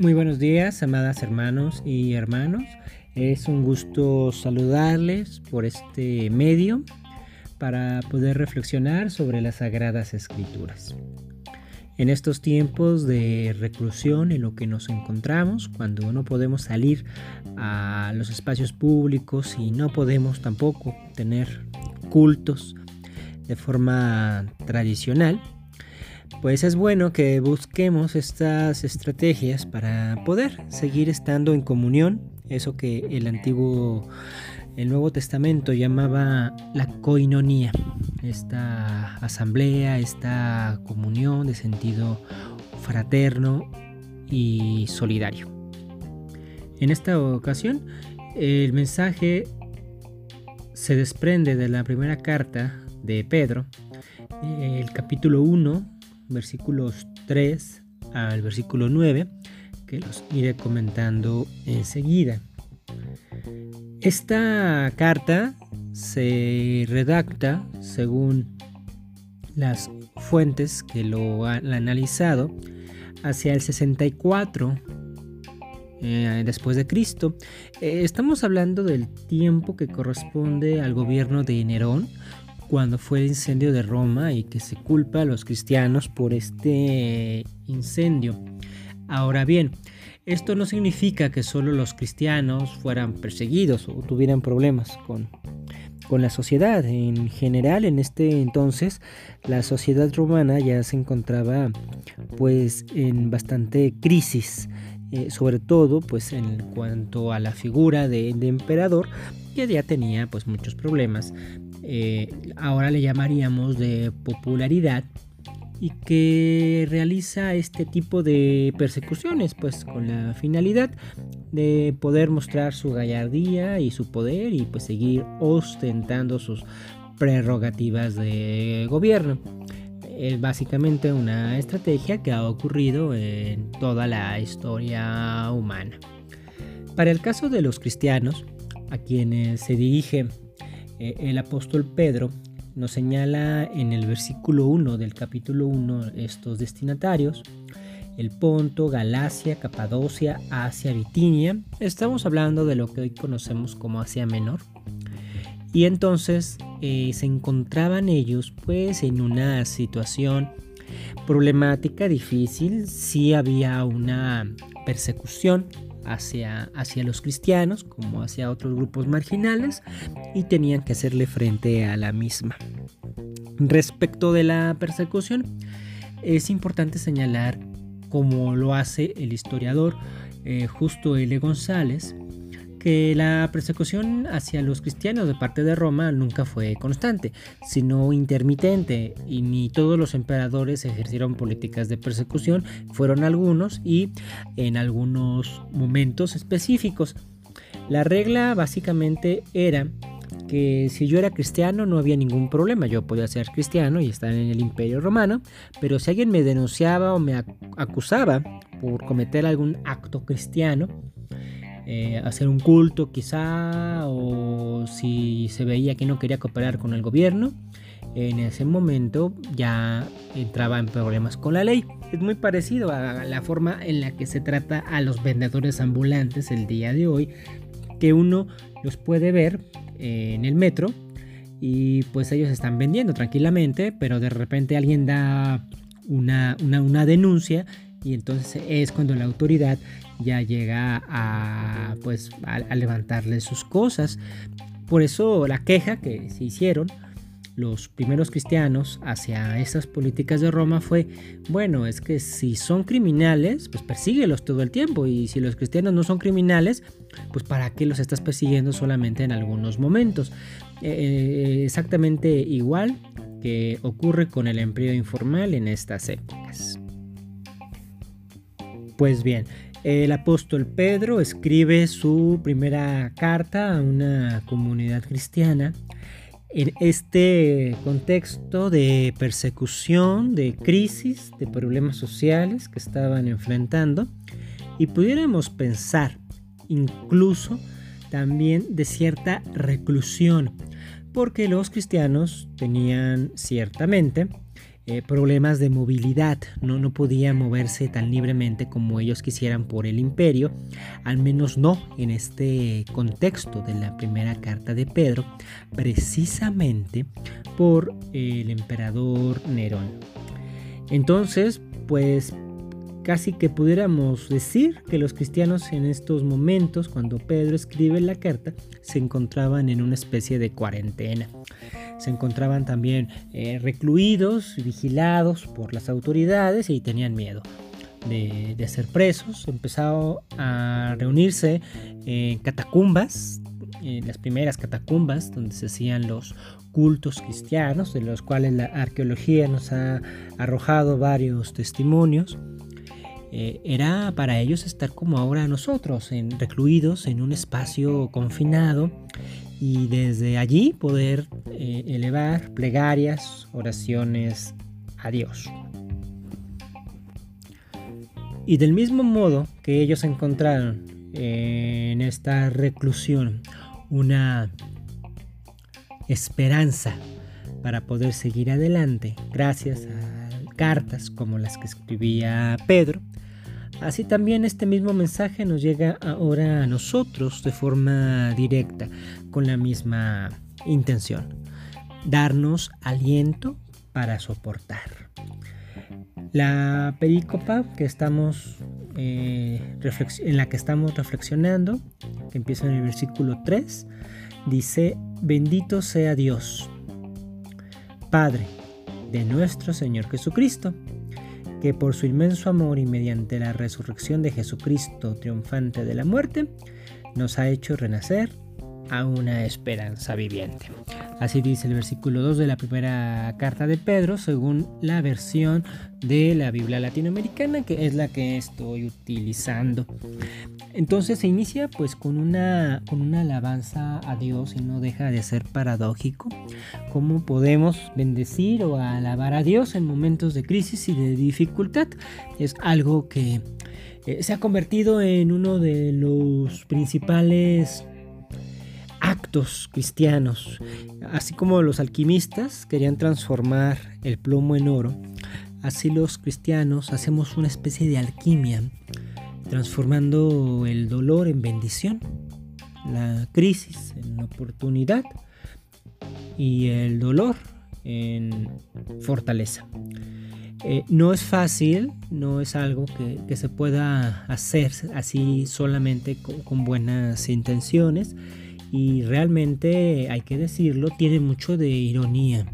[0.00, 2.62] Muy buenos días, amadas hermanos y hermanos.
[3.14, 6.82] Es un gusto saludarles por este medio
[7.58, 10.96] para poder reflexionar sobre las sagradas escrituras.
[11.98, 17.04] En estos tiempos de reclusión en lo que nos encontramos, cuando no podemos salir
[17.58, 21.66] a los espacios públicos y no podemos tampoco tener
[22.08, 22.74] cultos
[23.46, 25.42] de forma tradicional,
[26.42, 33.06] pues es bueno que busquemos estas estrategias para poder seguir estando en comunión, eso que
[33.10, 34.08] el antiguo,
[34.76, 37.72] el Nuevo Testamento llamaba la coinonía,
[38.22, 42.22] esta asamblea, esta comunión de sentido
[42.80, 43.70] fraterno
[44.30, 45.48] y solidario.
[46.78, 47.84] En esta ocasión,
[48.34, 49.44] el mensaje
[50.72, 53.66] se desprende de la primera carta de Pedro,
[54.42, 55.99] el capítulo 1,
[56.30, 57.82] versículos 3
[58.14, 59.28] al versículo 9,
[59.86, 62.40] que los iré comentando enseguida.
[64.00, 65.54] Esta carta
[65.92, 68.56] se redacta según
[69.54, 72.50] las fuentes que lo han analizado
[73.22, 74.74] hacia el 64
[76.02, 77.36] eh, después de Cristo.
[77.80, 82.08] Eh, estamos hablando del tiempo que corresponde al gobierno de Nerón
[82.70, 87.44] cuando fue el incendio de Roma y que se culpa a los cristianos por este
[87.66, 88.40] incendio.
[89.08, 89.72] Ahora bien,
[90.24, 95.28] esto no significa que solo los cristianos fueran perseguidos o tuvieran problemas con,
[96.06, 96.84] con la sociedad.
[96.84, 99.00] En general, en este entonces,
[99.48, 101.72] la sociedad romana ya se encontraba
[102.36, 104.68] pues en bastante crisis.
[105.12, 109.08] Eh, sobre todo pues en cuanto a la figura de, de emperador
[109.56, 111.34] que ya tenía pues muchos problemas
[111.92, 115.02] eh, ahora le llamaríamos de popularidad
[115.80, 120.92] y que realiza este tipo de persecuciones pues con la finalidad
[121.50, 126.62] de poder mostrar su gallardía y su poder y pues seguir ostentando sus
[127.18, 129.40] prerrogativas de gobierno.
[130.16, 135.98] Es básicamente una estrategia que ha ocurrido en toda la historia humana.
[136.94, 138.44] Para el caso de los cristianos,
[138.90, 140.28] a quienes se dirige
[141.00, 142.30] eh, el apóstol Pedro
[142.76, 147.42] nos señala en el versículo 1 del capítulo 1 estos destinatarios,
[148.18, 151.58] el Ponto, Galacia, Capadocia, Asia, Bitinia.
[151.80, 154.60] Estamos hablando de lo que hoy conocemos como Asia Menor.
[155.72, 160.50] Y entonces eh, se encontraban ellos pues en una situación
[161.26, 164.52] problemática, difícil, sí había una
[164.84, 165.66] persecución
[166.04, 169.82] hacia, hacia los cristianos como hacia otros grupos marginales
[170.34, 172.56] y tenían que hacerle frente a la misma.
[173.58, 175.44] Respecto de la persecución,
[176.22, 177.58] es importante señalar,
[178.08, 179.96] como lo hace el historiador
[180.44, 181.38] eh, Justo L.
[181.38, 182.14] González,
[182.80, 187.32] que la persecución hacia los cristianos de parte de Roma nunca fue constante,
[187.64, 194.10] sino intermitente, y ni todos los emperadores ejercieron políticas de persecución, fueron algunos y
[194.56, 197.14] en algunos momentos específicos.
[197.88, 199.86] La regla básicamente era
[200.48, 204.32] que si yo era cristiano no había ningún problema, yo podía ser cristiano y estar
[204.32, 205.42] en el imperio romano,
[205.80, 207.44] pero si alguien me denunciaba o me
[207.76, 208.42] acusaba
[208.80, 210.88] por cometer algún acto cristiano,
[211.92, 217.02] eh, hacer un culto quizá o si se veía que no quería cooperar con el
[217.02, 217.52] gobierno,
[218.14, 220.06] en ese momento ya
[220.36, 221.84] entraba en problemas con la ley.
[222.12, 226.52] Es muy parecido a la forma en la que se trata a los vendedores ambulantes
[226.52, 227.30] el día de hoy,
[227.98, 228.46] que uno
[228.84, 229.58] los puede ver
[229.98, 230.94] eh, en el metro
[231.60, 235.68] y pues ellos están vendiendo tranquilamente, pero de repente alguien da
[236.06, 237.66] una, una denuncia
[238.02, 239.78] y entonces es cuando la autoridad
[240.18, 244.18] ya llega a pues a, levantarle sus cosas.
[244.88, 246.88] Por eso la queja que se hicieron
[247.56, 251.06] los primeros cristianos hacia esas políticas de Roma fue,
[251.50, 255.92] bueno, es que si son criminales, pues persíguelos todo el tiempo y si los cristianos
[255.92, 256.82] no son criminales,
[257.32, 260.32] pues para qué los estás persiguiendo solamente en algunos momentos.
[260.80, 262.96] Eh, exactamente igual
[263.42, 266.79] que ocurre con el empleo informal en estas épocas.
[269.00, 269.46] Pues bien,
[269.82, 275.72] el apóstol Pedro escribe su primera carta a una comunidad cristiana.
[276.50, 284.06] En este contexto de persecución, de crisis, de problemas sociales que estaban enfrentando
[284.78, 286.18] y pudiéramos pensar
[286.68, 287.58] incluso
[288.10, 290.52] también de cierta reclusión,
[291.14, 294.28] porque los cristianos tenían ciertamente
[294.86, 296.78] eh, problemas de movilidad, ¿no?
[296.78, 300.50] no podía moverse tan libremente como ellos quisieran por el imperio,
[301.04, 305.24] al menos no en este contexto de la primera carta de Pedro,
[305.74, 307.04] precisamente
[307.56, 310.00] por el emperador Nerón.
[310.90, 312.34] Entonces, pues
[313.02, 318.52] casi que pudiéramos decir que los cristianos en estos momentos, cuando Pedro escribe la carta,
[318.82, 321.28] se encontraban en una especie de cuarentena.
[322.00, 327.42] Se encontraban también eh, recluidos, vigilados por las autoridades y tenían miedo
[328.08, 329.46] de, ser presos.
[329.46, 331.60] Empezaron a reunirse
[332.06, 333.40] en catacumbas,
[333.82, 336.34] en las primeras catacumbas donde se hacían los
[336.72, 340.00] cultos cristianos, de los cuales la arqueología nos ha
[340.38, 342.38] arrojado varios testimonios.
[343.32, 348.90] Eh, era para ellos estar como ahora nosotros, en, recluidos en un espacio confinado
[349.60, 354.54] y desde allí poder eh, elevar plegarias, oraciones
[354.96, 355.50] a Dios.
[358.46, 363.42] Y del mismo modo que ellos encontraron eh, en esta reclusión
[363.90, 364.50] una
[366.08, 366.94] esperanza
[367.62, 373.02] para poder seguir adelante gracias a cartas como las que escribía Pedro,
[373.80, 378.88] Así también este mismo mensaje nos llega ahora a nosotros de forma directa,
[379.30, 380.28] con la misma
[380.66, 381.34] intención,
[382.04, 383.56] darnos aliento
[383.92, 385.10] para soportar.
[386.32, 388.58] La perícopa que estamos,
[388.96, 389.78] eh,
[390.20, 391.80] en la que estamos reflexionando,
[392.30, 393.86] que empieza en el versículo 3,
[394.46, 396.68] dice, bendito sea Dios,
[398.10, 398.46] Padre
[399.10, 400.74] de nuestro Señor Jesucristo
[401.60, 406.48] que por su inmenso amor y mediante la resurrección de Jesucristo triunfante de la muerte,
[407.14, 408.30] nos ha hecho renacer
[408.90, 410.66] a una esperanza viviente.
[411.20, 415.64] Así dice el versículo 2 de la primera carta de Pedro, según la versión
[416.00, 419.86] de la Biblia latinoamericana, que es la que estoy utilizando.
[420.72, 425.22] Entonces se inicia pues con una, con una alabanza a Dios y no deja de
[425.22, 426.30] ser paradójico.
[426.90, 431.88] ¿Cómo podemos bendecir o alabar a Dios en momentos de crisis y de dificultad?
[432.38, 433.42] Es algo que
[434.06, 437.84] eh, se ha convertido en uno de los principales
[439.00, 440.60] actos cristianos.
[441.12, 444.94] Así como los alquimistas querían transformar el plomo en oro,
[445.62, 448.62] así los cristianos hacemos una especie de alquimia,
[449.48, 452.00] transformando el dolor en bendición,
[452.86, 455.04] la crisis en oportunidad
[456.38, 457.36] y el dolor
[457.84, 458.48] en
[459.00, 459.66] fortaleza.
[460.62, 467.30] Eh, no es fácil, no es algo que, se pueda hacer así solamente con buenas
[467.30, 468.14] intenciones
[468.70, 472.46] y realmente, hay que decirlo, tiene mucho de ironía.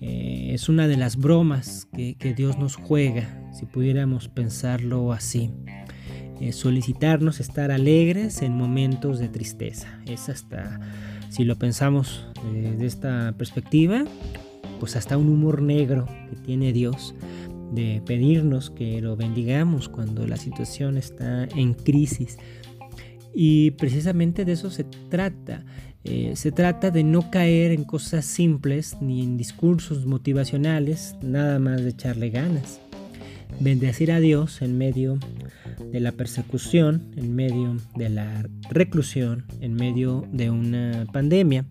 [0.00, 5.50] Eh, es una de las bromas que, Dios nos juega, si pudiéramos pensarlo así.
[6.40, 10.00] Eh, solicitarnos estar alegres en momentos de tristeza.
[10.06, 10.80] Es hasta,
[11.30, 14.04] si lo pensamos desde esta perspectiva,
[14.80, 17.14] pues hasta un humor negro que tiene Dios
[17.72, 22.36] de pedirnos que lo bendigamos cuando la situación está en crisis
[23.34, 25.64] y precisamente de eso se trata.
[26.04, 31.82] Eh, se trata de no caer en cosas simples ni en discursos motivacionales, nada más
[31.82, 32.80] de echarle ganas.
[33.60, 35.18] Bendecir a Dios en medio
[35.92, 41.66] de la persecución, en medio de la reclusión, en medio de una pandemia,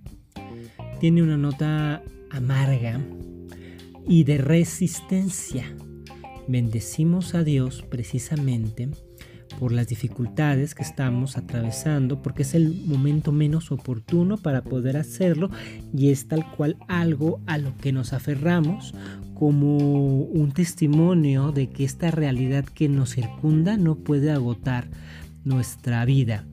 [0.99, 3.01] tiene una nota amarga
[4.07, 5.65] y de resistencia.
[6.47, 8.89] Bendecimos a Dios precisamente
[9.59, 15.49] por las dificultades que estamos atravesando, porque es el momento menos oportuno para poder hacerlo
[15.93, 18.93] y es tal cual algo a lo que nos aferramos
[19.33, 24.87] como un testimonio de que esta realidad que nos circunda no puede agotar
[25.43, 26.45] nuestra vida,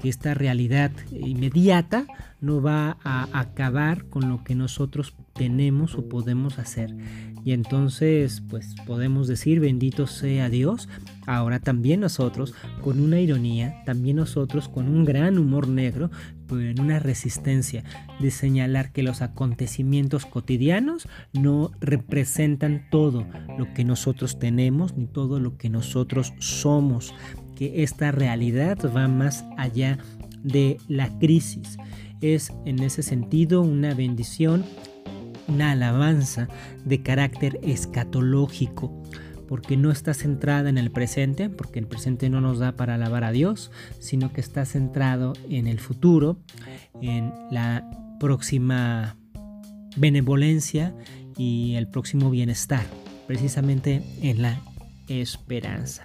[0.00, 2.06] que esta realidad inmediata
[2.40, 6.94] no va a acabar con lo que nosotros tenemos o podemos hacer.
[7.44, 10.88] Y entonces, pues podemos decir, bendito sea Dios.
[11.26, 16.10] Ahora también nosotros, con una ironía, también nosotros con un gran humor negro,
[16.46, 17.84] pero en una resistencia
[18.18, 23.26] de señalar que los acontecimientos cotidianos no representan todo
[23.58, 27.14] lo que nosotros tenemos ni todo lo que nosotros somos,
[27.56, 29.98] que esta realidad va más allá
[30.42, 31.78] de la crisis.
[32.20, 34.64] Es en ese sentido una bendición
[35.50, 36.48] una alabanza
[36.84, 39.02] de carácter escatológico,
[39.48, 43.24] porque no está centrada en el presente, porque el presente no nos da para alabar
[43.24, 46.38] a Dios, sino que está centrado en el futuro,
[47.02, 47.84] en la
[48.20, 49.16] próxima
[49.96, 50.94] benevolencia
[51.36, 52.86] y el próximo bienestar,
[53.26, 54.62] precisamente en la
[55.08, 56.04] esperanza.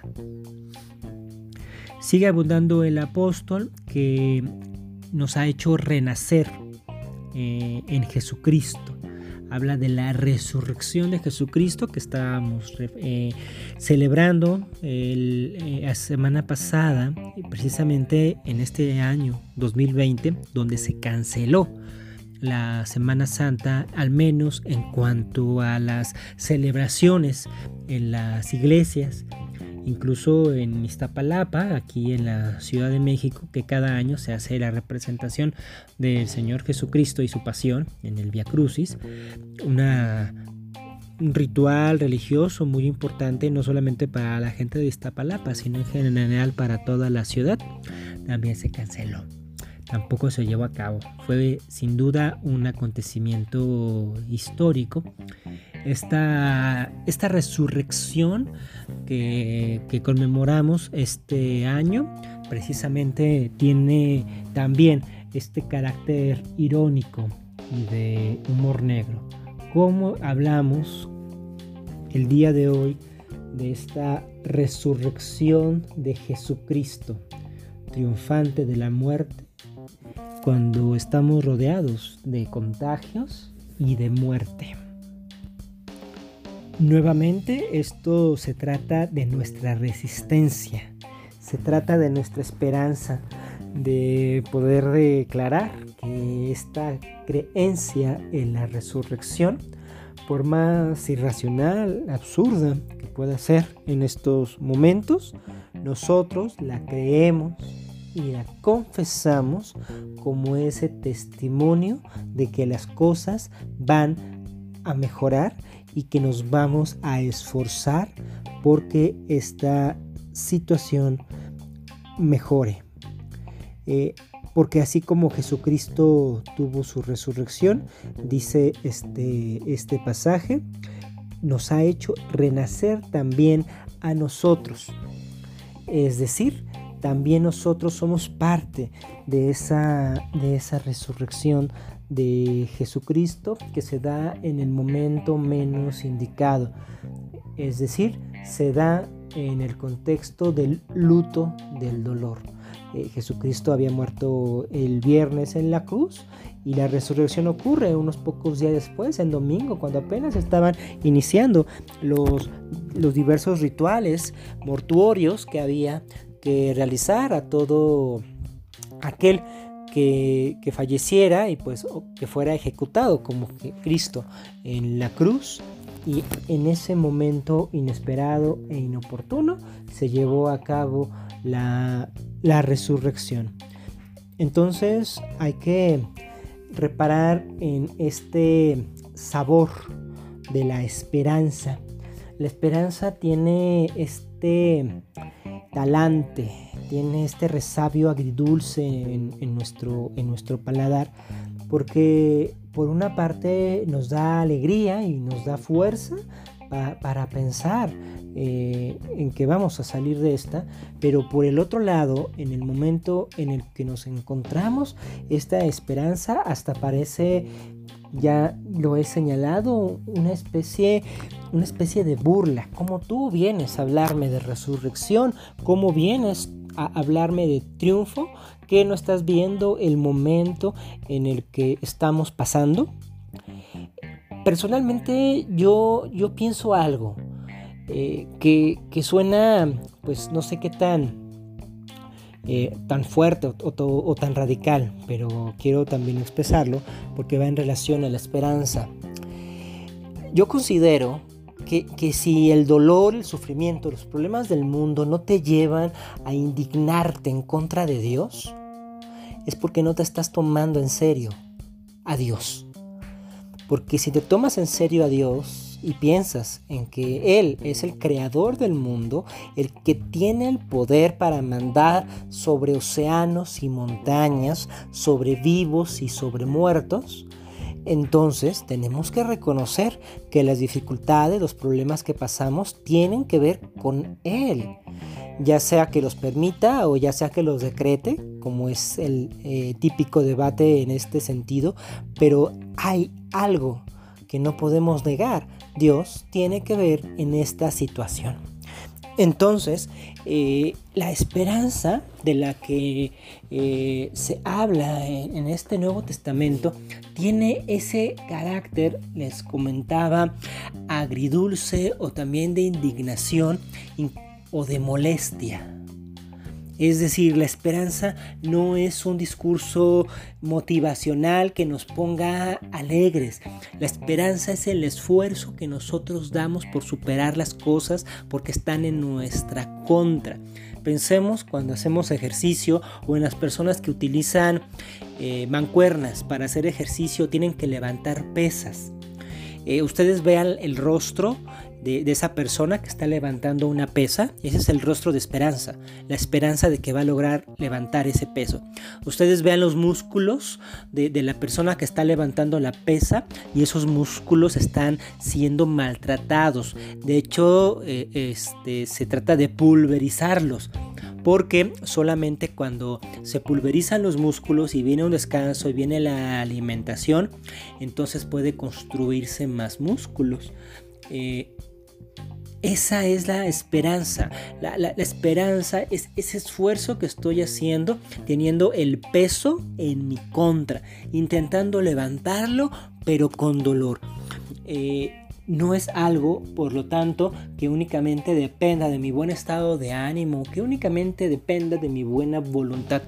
[2.00, 4.42] Sigue abundando el apóstol que
[5.12, 6.50] nos ha hecho renacer
[7.34, 8.95] eh, en Jesucristo
[9.50, 13.30] habla de la resurrección de Jesucristo que estábamos eh,
[13.78, 17.14] celebrando eh, la semana pasada,
[17.50, 21.68] precisamente en este año 2020, donde se canceló
[22.40, 27.48] la Semana Santa, al menos en cuanto a las celebraciones
[27.88, 29.24] en las iglesias
[29.86, 34.70] incluso en Iztapalapa, aquí en la Ciudad de México, que cada año se hace la
[34.70, 35.54] representación
[35.96, 38.98] del Señor Jesucristo y su pasión en el Via Crucis,
[39.64, 46.52] un ritual religioso muy importante no solamente para la gente de Iztapalapa, sino en general
[46.52, 47.58] para toda la ciudad,
[48.26, 49.24] también se canceló.
[49.88, 50.98] Tampoco se llevó a cabo.
[51.26, 55.04] Fue sin duda un acontecimiento histórico
[55.86, 58.50] esta, esta resurrección
[59.06, 62.12] que, conmemoramos este año
[62.48, 65.02] precisamente tiene también
[65.32, 67.28] este carácter irónico
[67.72, 69.28] y de humor negro.
[69.72, 71.08] ¿Cómo hablamos
[72.10, 72.96] el día de hoy
[73.54, 77.20] de esta resurrección de Jesucristo,
[77.92, 79.45] triunfante de la muerte,
[80.46, 84.76] cuando estamos rodeados de contagios y de muerte?
[86.78, 90.82] Nuevamente, esto se trata de nuestra resistencia,
[91.40, 93.22] se trata de nuestra esperanza,
[93.74, 99.58] de poder declarar que esta creencia en la resurrección,
[100.28, 105.34] por más irracional, absurda que pueda ser en estos momentos,
[105.74, 107.54] nosotros la creemos
[108.16, 109.74] y la confesamos
[110.22, 114.16] como ese testimonio de que las cosas van
[114.84, 115.54] a mejorar
[115.94, 118.08] y que nos vamos a esforzar
[118.62, 119.98] porque esta
[120.32, 121.22] situación
[122.18, 122.82] mejore.
[123.84, 124.14] Eh,
[124.54, 127.84] porque así como Jesucristo tuvo su resurrección,
[128.24, 130.62] dice este, este pasaje,
[131.42, 133.66] nos ha hecho renacer también
[134.00, 134.90] a nosotros.
[135.86, 136.64] Es decir,
[137.06, 138.90] también nosotros somos parte
[139.28, 141.72] de esa, de esa resurrección
[142.08, 146.72] de Jesucristo que se da en el momento menos indicado.
[147.56, 152.40] Es decir, se da en el contexto del luto del dolor.
[152.92, 156.26] Eh, Jesucristo había muerto el viernes en la cruz
[156.64, 161.66] y la resurrección ocurre unos pocos días después, en domingo, cuando apenas estaban iniciando
[162.02, 162.50] los,
[162.96, 164.34] los diversos rituales
[164.64, 166.02] mortuorios que había
[166.74, 168.22] realizar a todo
[169.02, 169.42] aquel
[169.92, 171.86] que, falleciera y pues
[172.18, 173.48] que fuera ejecutado como
[173.82, 174.24] Cristo
[174.62, 175.62] en la cruz
[176.04, 179.56] y en ese momento inesperado e inoportuno
[179.90, 181.10] se llevó a cabo
[181.42, 182.10] la,
[182.42, 183.56] la resurrección.
[184.38, 186.04] Entonces hay que
[186.74, 189.70] reparar en este sabor
[190.52, 191.78] de la esperanza.
[192.38, 195.02] La esperanza tiene este
[195.76, 196.50] talante,
[196.88, 201.12] tiene este resabio agridulce en, nuestro, en nuestro paladar,
[201.68, 206.16] porque por una parte nos da alegría y nos da fuerza
[206.70, 207.90] para pensar
[208.34, 210.64] eh, en que vamos a salir de esta,
[210.98, 214.96] pero por el otro lado, en el momento en el que nos encontramos,
[215.28, 217.44] esta esperanza hasta parece,
[218.12, 221.02] ya lo he señalado, una especie
[221.52, 222.68] una especie de burla.
[222.74, 228.28] Como tú vienes a hablarme de resurrección, como vienes a hablarme de triunfo,
[228.66, 230.74] que no estás viendo el momento
[231.08, 232.88] en el que estamos pasando.
[234.44, 237.16] Personalmente yo, yo pienso algo
[237.88, 239.72] eh, que, suena,
[240.02, 241.25] pues no sé qué tan,
[242.48, 246.80] eh, tan fuerte o, tan radical, pero quiero también expresarlo
[247.16, 248.88] porque va en relación a la esperanza.
[250.32, 251.20] Yo considero
[251.64, 255.92] que, si el dolor, el sufrimiento, los problemas del mundo no te llevan
[256.24, 258.54] a indignarte en contra de Dios,
[259.46, 261.30] es porque no te estás tomando en serio
[262.04, 262.65] a Dios.
[263.68, 267.98] Porque si te tomas en serio a Dios y piensas en que Él es el
[267.98, 269.24] creador del mundo,
[269.56, 276.46] el que tiene el poder para mandar sobre océanos y montañas, sobre vivos y sobre
[276.46, 277.26] muertos,
[277.86, 284.18] entonces tenemos que reconocer que las dificultades, los problemas que pasamos tienen que ver con
[284.24, 284.76] Él.
[285.38, 289.74] Ya sea que los permita o ya sea que los decrete, como es el eh,
[289.78, 291.76] típico debate en este sentido,
[292.18, 293.82] pero hay algo
[294.28, 295.46] que no podemos negar.
[295.76, 298.36] Dios tiene que ver en esta situación.
[299.18, 299.88] Entonces,
[300.26, 303.12] eh, la esperanza de la que
[303.50, 306.74] eh, se habla en, este Nuevo Testamento
[307.14, 310.34] tiene ese carácter, les comentaba,
[310.88, 313.58] agridulce o también de indignación
[314.50, 315.75] o de molestia.
[316.78, 320.06] Es decir, la esperanza no es un discurso
[320.40, 323.40] motivacional que nos ponga alegres.
[323.78, 329.00] La esperanza es el esfuerzo que nosotros damos por superar las cosas porque están en
[329.00, 330.38] nuestra contra.
[330.82, 334.62] Pensemos cuando hacemos ejercicio o en las personas que utilizan
[335.18, 338.92] eh, mancuernas para hacer ejercicio, tienen que levantar pesas.
[339.64, 341.36] Eh, ustedes vean el rostro
[341.86, 345.76] de, esa persona que está levantando una pesa, ese es el rostro de esperanza,
[346.08, 348.60] la esperanza de que va a lograr levantar ese peso.
[349.04, 350.58] Ustedes vean los músculos
[350.90, 356.76] de, la persona que está levantando la pesa y esos músculos están siendo maltratados.
[357.04, 360.70] De hecho, eh, este, se trata de pulverizarlos
[361.22, 367.30] porque solamente cuando se pulverizan los músculos y viene un descanso y viene la alimentación,
[367.80, 370.52] entonces puede construirse más músculos.
[371.10, 371.55] Eh,
[372.62, 374.30] esa es la esperanza.
[374.60, 380.82] La, esperanza es ese esfuerzo que estoy haciendo teniendo el peso en mi contra,
[381.12, 382.70] intentando levantarlo,
[383.04, 384.00] pero con dolor.
[384.64, 389.92] Eh, no es algo, por lo tanto, que únicamente dependa de mi buen estado de
[389.92, 393.02] ánimo, que únicamente dependa de mi buena voluntad.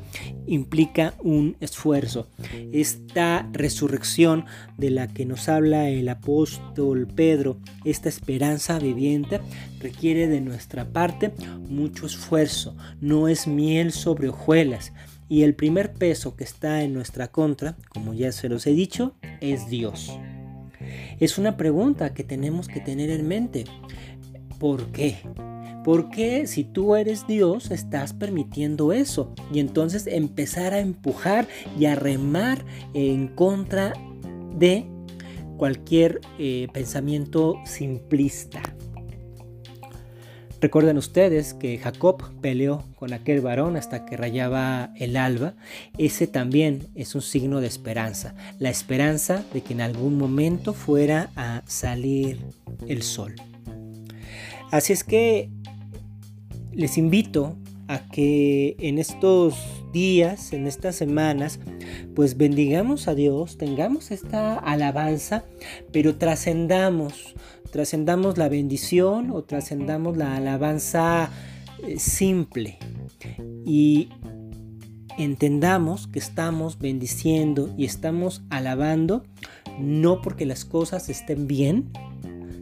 [0.47, 2.29] Implica un esfuerzo.
[2.73, 4.45] Esta resurrección
[4.77, 9.41] de la que nos habla el apóstol Pedro, esta esperanza viviente,
[9.81, 11.33] requiere de nuestra parte
[11.69, 12.77] mucho esfuerzo.
[13.01, 14.93] No es miel sobre hojuelas.
[15.29, 19.15] Y el primer peso que está en nuestra contra, como ya se los he dicho,
[19.41, 20.19] es Dios.
[21.21, 23.65] Es una pregunta que tenemos que tener en mente.
[24.59, 25.17] ¿Por qué?
[25.85, 29.33] ¿Por qué si tú eres Dios estás permitiendo eso?
[29.53, 31.47] Y entonces empezar a empujar
[31.79, 33.95] y a remar en contra
[34.55, 34.87] de
[35.57, 38.63] cualquier eh, pensamiento simplista.
[40.61, 45.55] Recuerden ustedes que Jacob peleó con aquel varón hasta que rayaba el alba.
[45.99, 48.35] Ese también es un signo de esperanza.
[48.59, 52.41] La esperanza de que en algún momento fuera a salir
[52.89, 53.37] el sol.
[54.73, 55.49] Así es que
[56.73, 59.57] les invito a que en estos
[59.93, 61.59] días, en estas semanas,
[62.15, 65.45] pues bendigamos a Dios, tengamos esta alabanza,
[65.93, 67.35] pero trascendamos
[67.71, 71.31] trascendamos la bendición o trascendamos la alabanza
[71.87, 72.79] eh, simple
[73.65, 74.09] y
[75.19, 79.25] entendamos que estamos bendiciendo y estamos alabando
[79.79, 81.91] no porque las cosas estén bien,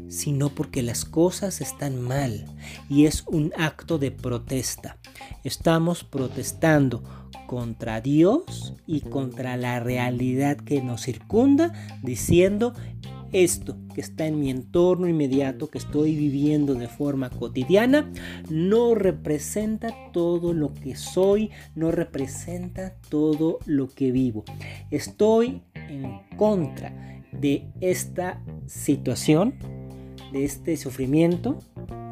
[0.08, 2.46] sino porque las cosas están mal
[2.88, 4.98] y es un acto de protesta.
[5.44, 7.02] Estamos protestando
[7.46, 12.74] contra Dios y contra la realidad que nos circunda, diciendo
[13.42, 18.10] esto que está en mi entorno inmediato, que estoy viviendo de forma cotidiana,
[18.48, 24.44] no representa todo lo que soy, no representa todo lo que vivo.
[24.90, 29.54] Estoy en contra de esta situación,
[30.32, 31.58] de este sufrimiento,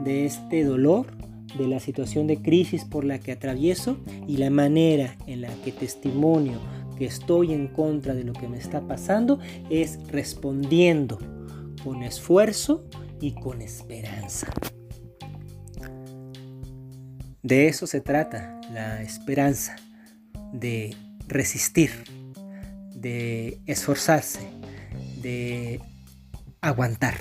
[0.04, 1.06] de este dolor,
[1.58, 5.72] de la situación de crisis por la que atravieso y la manera en la que
[5.72, 6.58] testimonio
[6.96, 9.38] que estoy en contra de lo que me está pasando
[9.70, 11.18] es respondiendo
[11.83, 12.85] con esfuerzo
[13.20, 14.52] y con esperanza.
[17.42, 19.76] De eso se trata la esperanza,
[20.52, 20.96] de
[21.28, 21.90] resistir,
[22.94, 24.48] de esforzarse,
[25.20, 25.80] de
[26.62, 27.16] aguantar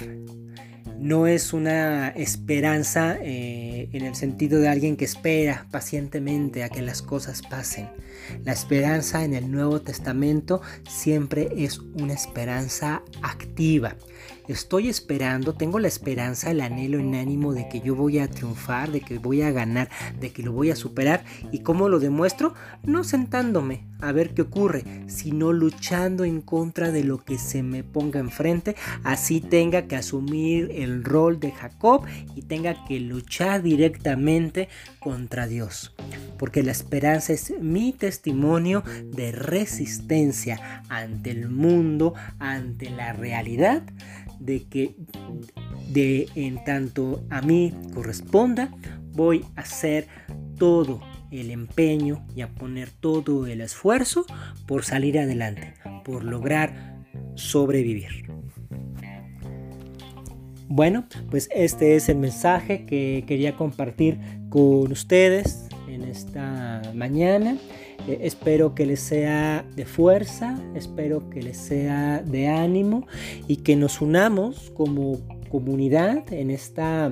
[1.03, 6.81] no es una esperanza eh, en el sentido de alguien que espera pacientemente a que
[6.81, 7.89] las cosas pasen.
[8.45, 13.97] La esperanza en el Nuevo Testamento siempre es una esperanza activa.
[14.47, 18.91] Estoy esperando, tengo la esperanza, el anhelo en ánimo de que yo voy a triunfar,
[18.91, 21.23] de que voy a ganar, de que lo voy a superar.
[21.53, 22.53] ¿Y cómo lo demuestro?
[22.84, 27.86] No sentándome a ver qué ocurre, sino luchando en contra de lo que se me
[27.86, 28.75] ponga enfrente,
[29.06, 32.03] así tenga que asumir el rol de Jacob
[32.36, 34.67] y tenga que luchar directamente
[34.99, 35.95] contra Dios.
[36.38, 43.84] Porque la esperanza es mi testimonio de resistencia ante el mundo, ante la realidad
[44.43, 44.95] de que
[45.89, 48.69] de en tanto a mí corresponda,
[49.12, 50.08] voy a hacer
[50.58, 51.01] todo
[51.32, 54.25] el empeño y a poner todo el esfuerzo
[54.67, 57.03] por salir adelante, por lograr
[57.36, 58.32] sobrevivir.
[60.67, 67.58] Bueno, pues este es el mensaje que quería compartir con ustedes en esta mañana.
[68.07, 73.07] Eh, espero que les sea de fuerza, espero que les sea de ánimo
[73.47, 77.11] y que nos unamos como comunidad en esta,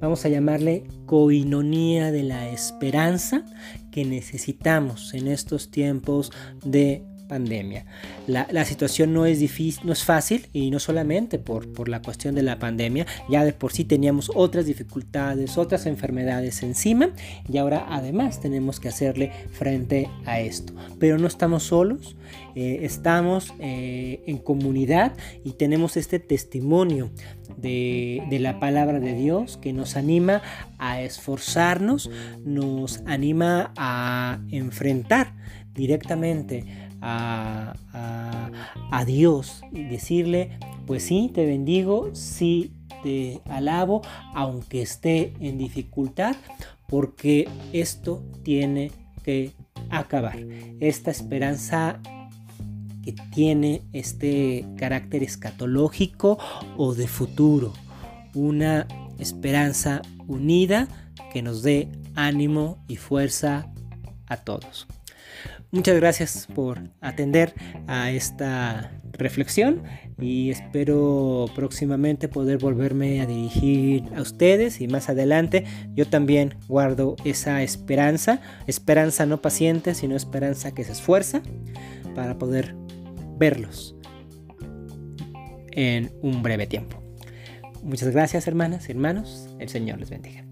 [0.00, 3.44] vamos a llamarle, coinonía de la esperanza
[3.92, 6.32] que necesitamos en estos tiempos
[6.64, 7.84] de pandemia.
[8.26, 12.34] La, situación no es difícil, no es fácil y no solamente por, por la cuestión
[12.34, 17.10] de la pandemia, ya de por sí teníamos otras dificultades, otras enfermedades encima
[17.48, 20.72] y ahora además tenemos que hacerle frente a esto.
[20.98, 22.16] Pero no estamos solos,
[22.54, 25.12] eh, estamos eh, en comunidad
[25.44, 27.10] y tenemos este testimonio
[27.56, 30.42] de, de, la palabra de Dios que nos anima
[30.78, 32.10] a esforzarnos,
[32.44, 35.34] nos anima a enfrentar
[35.74, 37.74] directamente a,
[39.06, 44.02] Dios y decirle, pues sí, te bendigo, sí, te alabo,
[44.34, 46.34] aunque esté en dificultad,
[46.88, 48.90] porque esto tiene
[49.22, 49.52] que
[49.90, 50.38] acabar.
[50.80, 52.00] Esta esperanza
[53.04, 56.38] que tiene este carácter escatológico
[56.76, 57.72] o de futuro.
[58.34, 60.88] Una esperanza unida
[61.32, 63.72] que nos dé ánimo y fuerza
[64.26, 64.88] a todos.
[65.72, 67.52] Muchas gracias por atender
[67.86, 69.82] a esta reflexión
[70.18, 77.16] y espero próximamente poder volverme a dirigir a ustedes y más adelante yo también guardo
[77.24, 81.42] esa esperanza, esperanza no paciente, sino esperanza que se esfuerza
[82.14, 82.74] para poder
[83.36, 83.96] verlos
[85.72, 87.02] en un breve tiempo.
[87.82, 90.44] Muchas gracias hermanas hermanos, el Señor les bendiga.